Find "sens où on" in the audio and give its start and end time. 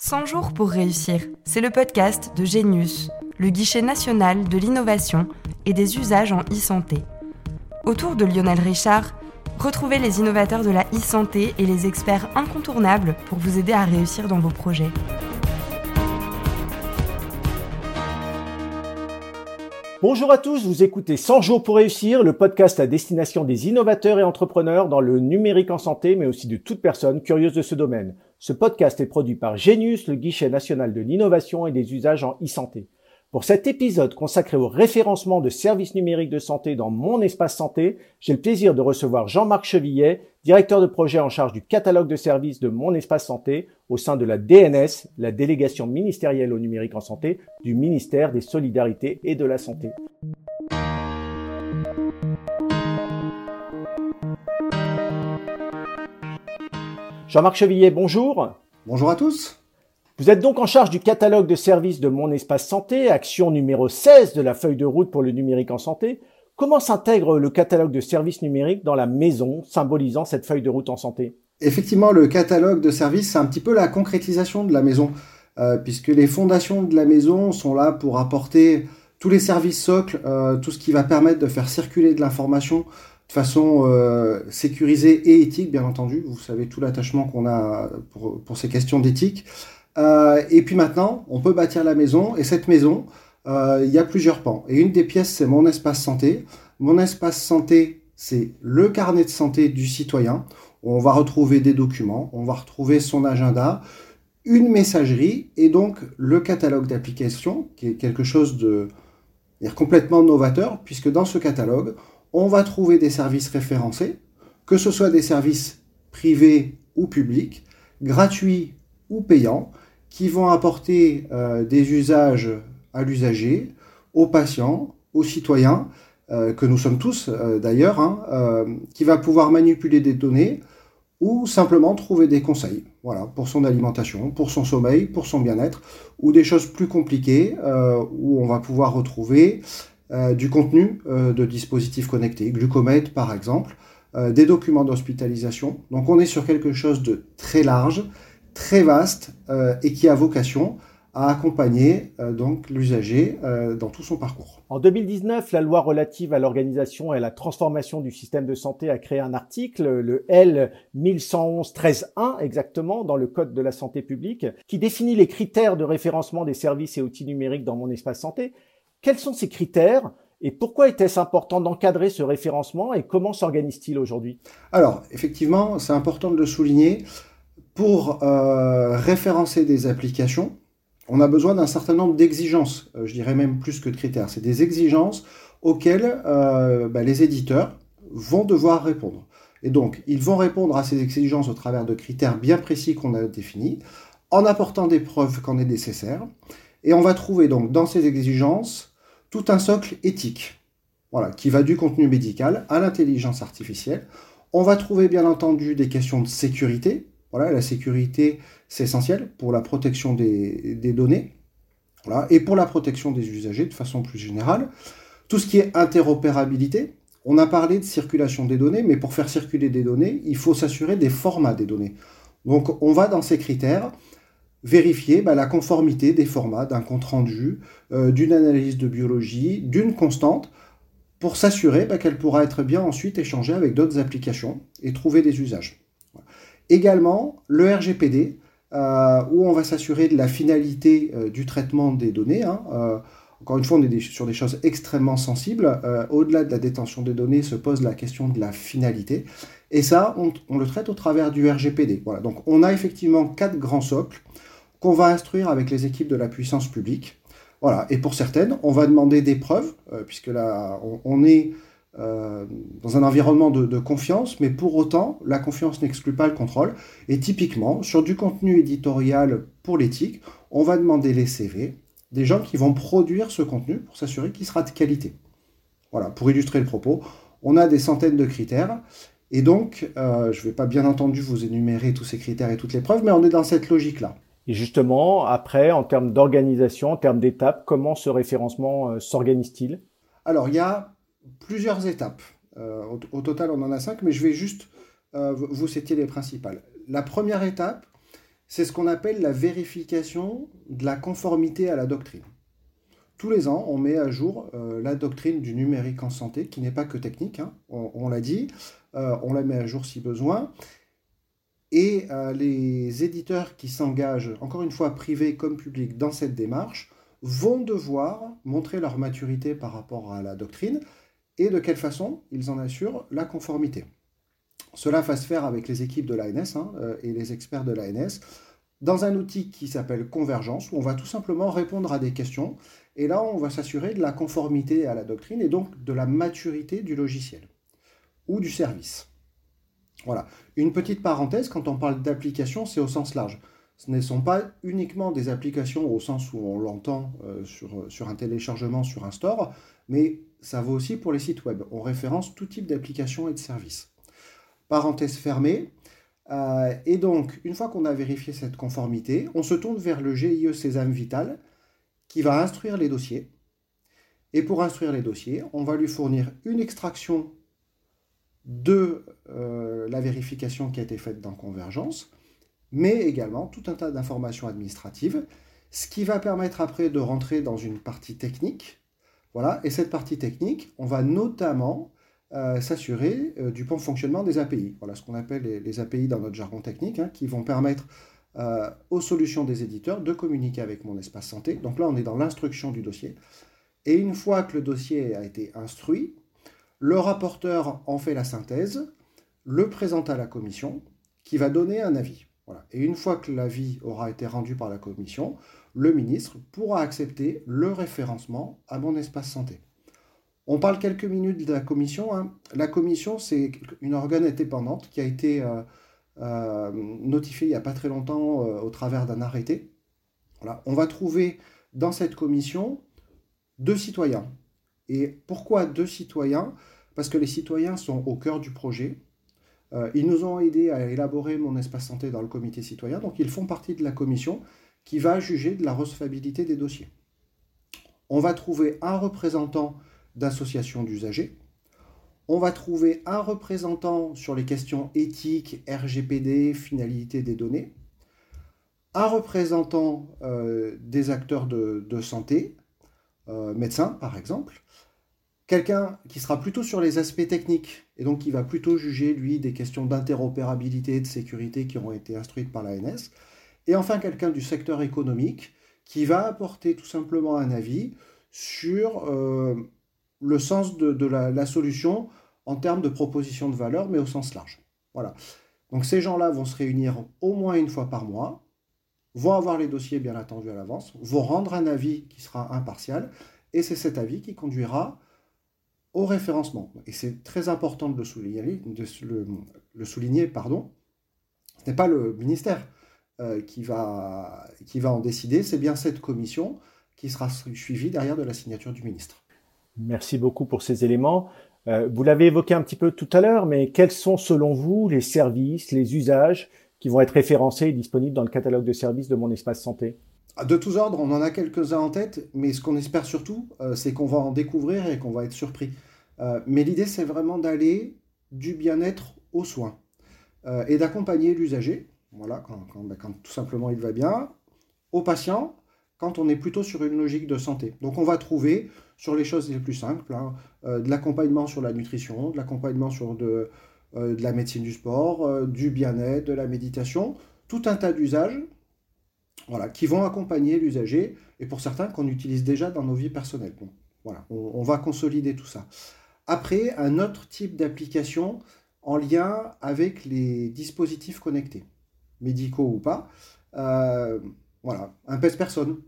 346.00-346.58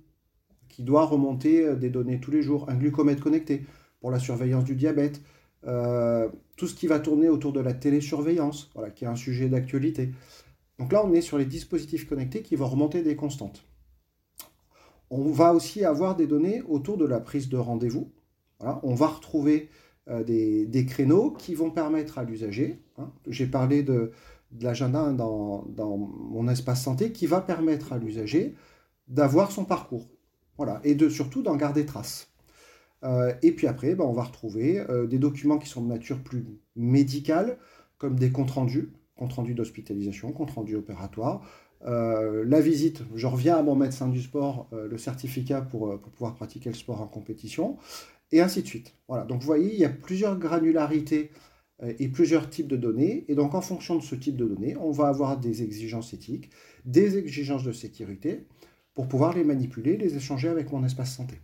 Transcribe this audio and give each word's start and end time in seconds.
qui 0.71 0.85
doit 0.85 1.05
remonter 1.05 1.67
euh, 1.67 1.77
des 1.77 1.91
données 1.91 2.21
tous 2.21 2.31
les 2.31 2.43
jours, 2.43 2.65
un 2.71 2.75
glucomètre 2.75 3.23
connecté 3.23 3.67
pour 4.01 4.11
la 4.11 4.19
surveillance 4.19 4.65
du 4.65 4.75
diabète, 4.75 5.21
euh, 5.67 6.29
tout 6.57 6.67
ce 6.67 6.75
qui 6.75 6.87
va 6.87 7.01
tourner 7.01 7.29
autour 7.29 7.53
de 7.53 7.61
la 7.61 7.75
télésurveillance, 7.75 8.71
voilà, 8.75 8.91
qui 8.91 9.05
est 9.05 9.09
un 9.09 9.17
sujet 9.17 9.51
d'actualité. 9.51 10.13
Donc 10.81 10.93
là, 10.93 11.05
on 11.05 11.13
est 11.13 11.21
sur 11.21 11.37
les 11.37 11.45
dispositifs 11.45 12.09
connectés 12.09 12.41
qui 12.41 12.57
vont 12.57 12.67
remonter 12.67 13.03
des 13.03 13.15
constantes. 13.15 13.67
On 15.11 15.31
va 15.31 15.53
aussi 15.53 15.85
avoir 15.85 16.17
des 16.17 16.27
données 16.27 16.63
autour 16.63 16.97
de 16.97 17.05
la 17.05 17.21
prise 17.21 17.51
de 17.51 17.59
rendez-vous. 17.59 18.11
on 18.61 18.95
va 18.95 19.09
retrouver 19.09 19.69
euh, 20.09 20.25
des, 20.25 20.87
créneaux 20.87 21.33
qui 21.33 21.55
vont 21.55 21.71
permettre 21.71 22.17
à 22.17 22.25
l'usager, 22.25 22.83
hein, 22.97 23.13
j'ai 23.27 23.47
parlé 23.47 23.83
de, 23.83 24.13
l'agenda 24.59 25.13
dans, 25.13 25.67
mon 25.77 26.49
espace 26.49 26.83
santé, 26.83 27.13
qui 27.13 27.27
va 27.27 27.43
permettre 27.43 27.93
à 27.93 27.99
l'usager 27.99 28.55
d'avoir 29.07 29.53
son 29.53 29.67
parcours. 29.67 30.09
Voilà, 30.57 30.81
et 30.83 30.95
de, 30.95 31.11
surtout 31.11 31.43
d'en 31.43 31.57
garder 31.57 31.85
trace. 31.85 32.33
Euh, 33.05 33.35
et 33.43 33.53
puis 33.53 33.67
après, 33.67 33.95
ben, 33.95 34.05
on 34.05 34.15
va 34.15 34.23
retrouver 34.23 34.81
euh, 34.89 35.07
des 35.07 35.19
documents 35.19 35.59
qui 35.59 35.69
sont 35.69 35.83
de 35.83 35.89
nature 35.89 36.23
plus 36.23 36.47
médicale, 36.75 37.59
comme 37.99 38.19
des 38.19 38.33
comptes 38.33 38.53
rendus, 38.53 38.93
comptes 39.21 39.35
rendus 39.35 39.53
d'hospitalisation, 39.53 40.33
comptes 40.33 40.53
rendus 40.53 40.77
opératoires, 40.77 41.43
la 41.83 42.61
visite, 42.61 43.03
je 43.15 43.27
reviens 43.27 43.57
à 43.57 43.63
mon 43.63 43.75
médecin 43.75 44.09
du 44.09 44.21
sport, 44.21 44.69
le 44.73 44.99
certificat 44.99 45.61
pour, 45.61 46.01
pour, 46.01 46.11
pouvoir 46.13 46.35
pratiquer 46.35 46.71
le 46.71 46.75
sport 46.75 47.03
en 47.03 47.07
compétition, 47.07 47.77
et 48.33 48.41
ainsi 48.41 48.63
de 48.63 48.67
suite. 48.67 48.95
Voilà, 49.09 49.25
donc 49.25 49.41
vous 49.41 49.47
voyez, 49.47 49.73
il 49.73 49.79
y 49.79 49.85
a 49.85 49.91
plusieurs 49.91 50.39
granularités 50.39 51.31
et 51.83 52.09
plusieurs 52.09 52.49
types 52.49 52.69
de 52.69 52.77
données, 52.77 53.25
et 53.29 53.35
donc 53.35 53.55
en 53.55 53.61
fonction 53.61 53.97
de 53.97 54.03
ce 54.03 54.15
type 54.15 54.37
de 54.37 54.47
données, 54.47 54.77
on 54.77 54.91
va 54.91 55.09
avoir 55.09 55.39
des 55.39 55.63
exigences 55.63 56.13
éthiques, 56.15 56.51
des 56.85 57.19
exigences 57.19 57.65
de 57.65 57.73
sécurité, 57.73 58.47
pour 58.95 59.07
pouvoir 59.09 59.35
les 59.35 59.45
manipuler, 59.45 59.97
les 59.97 60.17
échanger 60.17 60.49
avec 60.49 60.73
mon 60.73 60.85
espace 60.85 61.15
santé. 61.15 61.41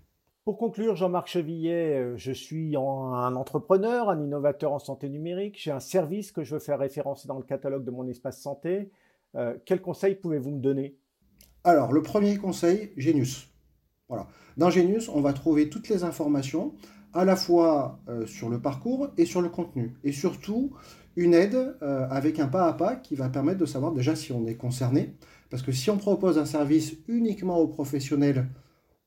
Pour 0.46 0.58
conclure, 0.58 0.94
Jean-Marc 0.94 1.26
Chevillet, 1.26 1.98
euh, 1.98 2.16
je 2.16 2.30
suis 2.30 2.76
un 2.76 3.34
entrepreneur, 3.34 4.08
un 4.08 4.22
innovateur 4.22 4.72
en 4.72 4.78
santé 4.78 5.08
numérique. 5.08 5.56
J'ai 5.60 5.72
un 5.72 5.80
service 5.80 6.30
que 6.30 6.44
je 6.44 6.54
veux 6.54 6.60
faire 6.60 6.78
référencer 6.78 7.26
dans 7.26 7.36
le 7.36 7.42
catalogue 7.42 7.82
de 7.82 7.90
mon 7.90 8.06
espace 8.06 8.40
santé. 8.40 8.92
Euh, 9.34 9.56
quels 9.64 9.82
conseils 9.82 10.14
pouvez-vous 10.14 10.52
me 10.52 10.60
donner? 10.60 10.96
Alors, 11.64 11.92
le 11.92 12.00
premier 12.00 12.36
conseil, 12.36 12.92
Genius. 12.96 13.48
Voilà. 14.08 14.28
Dans 14.56 14.70
Genius, 14.70 15.08
on 15.08 15.20
va 15.20 15.32
trouver 15.32 15.68
toutes 15.68 15.88
les 15.88 16.04
informations, 16.04 16.74
à 17.12 17.24
la 17.24 17.34
fois 17.34 17.98
euh, 18.08 18.24
sur 18.24 18.48
le 18.48 18.60
parcours 18.60 19.08
et 19.18 19.24
sur 19.24 19.42
le 19.42 19.48
contenu. 19.48 19.96
Et 20.04 20.12
surtout, 20.12 20.70
une 21.16 21.34
aide 21.34 21.76
avec 21.80 22.38
un 22.38 22.46
pas 22.46 22.68
à 22.68 22.72
pas 22.72 22.94
qui 22.94 23.16
va 23.16 23.28
permettre 23.28 23.58
de 23.58 23.66
savoir 23.66 23.90
déjà 23.90 24.14
si 24.14 24.30
on 24.30 24.46
est 24.46 24.54
concerné. 24.54 25.16
Parce 25.50 25.64
que 25.64 25.72
si 25.72 25.90
on 25.90 25.96
propose 25.96 26.38
un 26.38 26.46
service 26.46 26.94
uniquement 27.08 27.58
aux 27.58 27.66
professionnels, 27.66 28.46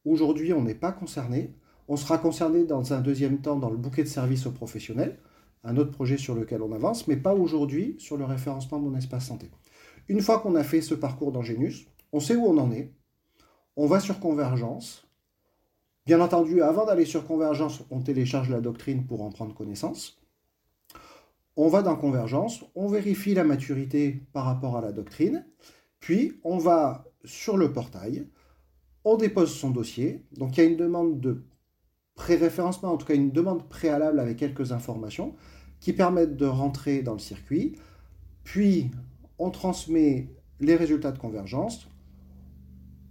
Aujourd'hui, 0.09 0.53
on 0.53 0.63
n'est 0.63 0.73
pas 0.73 0.91
concerné. 0.91 1.53
On 1.87 1.95
sera 1.95 2.17
concerné 2.17 2.63
dans 2.63 2.93
un 2.93 2.99
deuxième 2.99 3.41
temps 3.41 3.57
dans 3.57 3.69
le 3.69 3.77
bouquet 3.77 4.01
de 4.01 4.07
services 4.07 4.47
aux 4.47 4.51
professionnels, 4.51 5.19
un 5.63 5.77
autre 5.77 5.91
projet 5.91 6.17
sur 6.17 6.33
lequel 6.33 6.63
on 6.63 6.71
avance, 6.71 7.07
mais 7.07 7.15
pas 7.15 7.35
aujourd'hui 7.35 7.95
sur 7.99 8.17
le 8.17 8.25
référencement 8.25 8.79
de 8.79 8.85
mon 8.85 8.97
espace 8.97 9.27
santé. 9.27 9.51
Une 10.07 10.21
fois 10.21 10.39
qu'on 10.39 10.55
a 10.55 10.63
fait 10.63 10.81
ce 10.81 10.95
parcours 10.95 11.31
d'Angénus, 11.31 11.85
on 12.11 12.19
sait 12.19 12.35
où 12.35 12.47
on 12.47 12.57
en 12.57 12.71
est, 12.71 12.91
on 13.75 13.85
va 13.85 13.99
sur 13.99 14.19
Convergence. 14.19 15.07
Bien 16.07 16.21
entendu, 16.21 16.63
avant 16.63 16.87
d'aller 16.87 17.05
sur 17.05 17.27
Convergence, 17.27 17.83
on 17.91 18.01
télécharge 18.01 18.49
la 18.49 18.61
doctrine 18.61 19.05
pour 19.05 19.21
en 19.21 19.29
prendre 19.29 19.53
connaissance. 19.53 20.19
On 21.55 21.67
va 21.67 21.83
dans 21.83 21.95
Convergence, 21.95 22.65
on 22.73 22.87
vérifie 22.87 23.35
la 23.35 23.43
maturité 23.43 24.23
par 24.33 24.45
rapport 24.45 24.75
à 24.75 24.81
la 24.81 24.91
doctrine, 24.91 25.45
puis 25.99 26.39
on 26.43 26.57
va 26.57 27.05
sur 27.25 27.57
le 27.57 27.71
portail, 27.71 28.27
on 29.03 29.17
dépose 29.17 29.53
son 29.53 29.69
dossier. 29.69 30.23
Donc 30.37 30.57
il 30.57 30.63
y 30.63 30.67
a 30.67 30.69
une 30.69 30.77
demande 30.77 31.19
de 31.19 31.43
pré-référencement, 32.15 32.91
en 32.91 32.97
tout 32.97 33.05
cas 33.05 33.15
une 33.15 33.31
demande 33.31 33.67
préalable 33.69 34.19
avec 34.19 34.37
quelques 34.37 34.71
informations 34.71 35.35
qui 35.79 35.93
permettent 35.93 36.35
de 36.35 36.45
rentrer 36.45 37.01
dans 37.01 37.13
le 37.13 37.19
circuit. 37.19 37.75
Puis 38.43 38.91
on 39.37 39.51
transmet 39.51 40.27
les 40.59 40.75
résultats 40.75 41.11
de 41.11 41.17
convergence, 41.17 41.87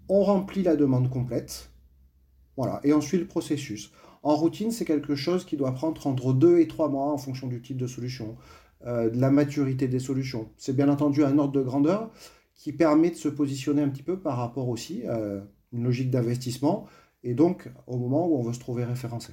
on 0.08 0.22
remplit 0.22 0.62
la 0.62 0.76
demande 0.76 1.08
complète, 1.10 1.70
voilà, 2.56 2.80
et 2.84 2.92
on 2.92 3.00
suit 3.00 3.18
le 3.18 3.26
processus. 3.26 3.92
En 4.22 4.34
routine, 4.34 4.70
c'est 4.70 4.84
quelque 4.84 5.14
chose 5.14 5.44
qui 5.44 5.56
doit 5.56 5.72
prendre 5.72 6.06
entre 6.06 6.32
2 6.32 6.58
et 6.58 6.68
3 6.68 6.88
mois 6.88 7.12
en 7.12 7.18
fonction 7.18 7.46
du 7.46 7.62
type 7.62 7.76
de 7.76 7.86
solution, 7.86 8.36
euh, 8.86 9.08
de 9.08 9.18
la 9.20 9.30
maturité 9.30 9.88
des 9.88 10.00
solutions. 10.00 10.50
C'est 10.56 10.74
bien 10.74 10.88
entendu 10.88 11.24
un 11.24 11.38
ordre 11.38 11.52
de 11.52 11.62
grandeur 11.62 12.10
qui 12.54 12.72
permet 12.72 13.10
de 13.10 13.16
se 13.16 13.28
positionner 13.28 13.82
un 13.82 13.88
petit 13.88 14.02
peu 14.02 14.18
par 14.18 14.36
rapport 14.36 14.68
aussi 14.68 15.02
euh, 15.06 15.40
une 15.72 15.84
logique 15.84 16.10
d'investissement, 16.10 16.86
et 17.24 17.34
donc 17.34 17.70
au 17.86 17.96
moment 17.96 18.26
où 18.26 18.38
on 18.38 18.42
veut 18.42 18.52
se 18.52 18.60
trouver 18.60 18.84
référencé. 18.84 19.32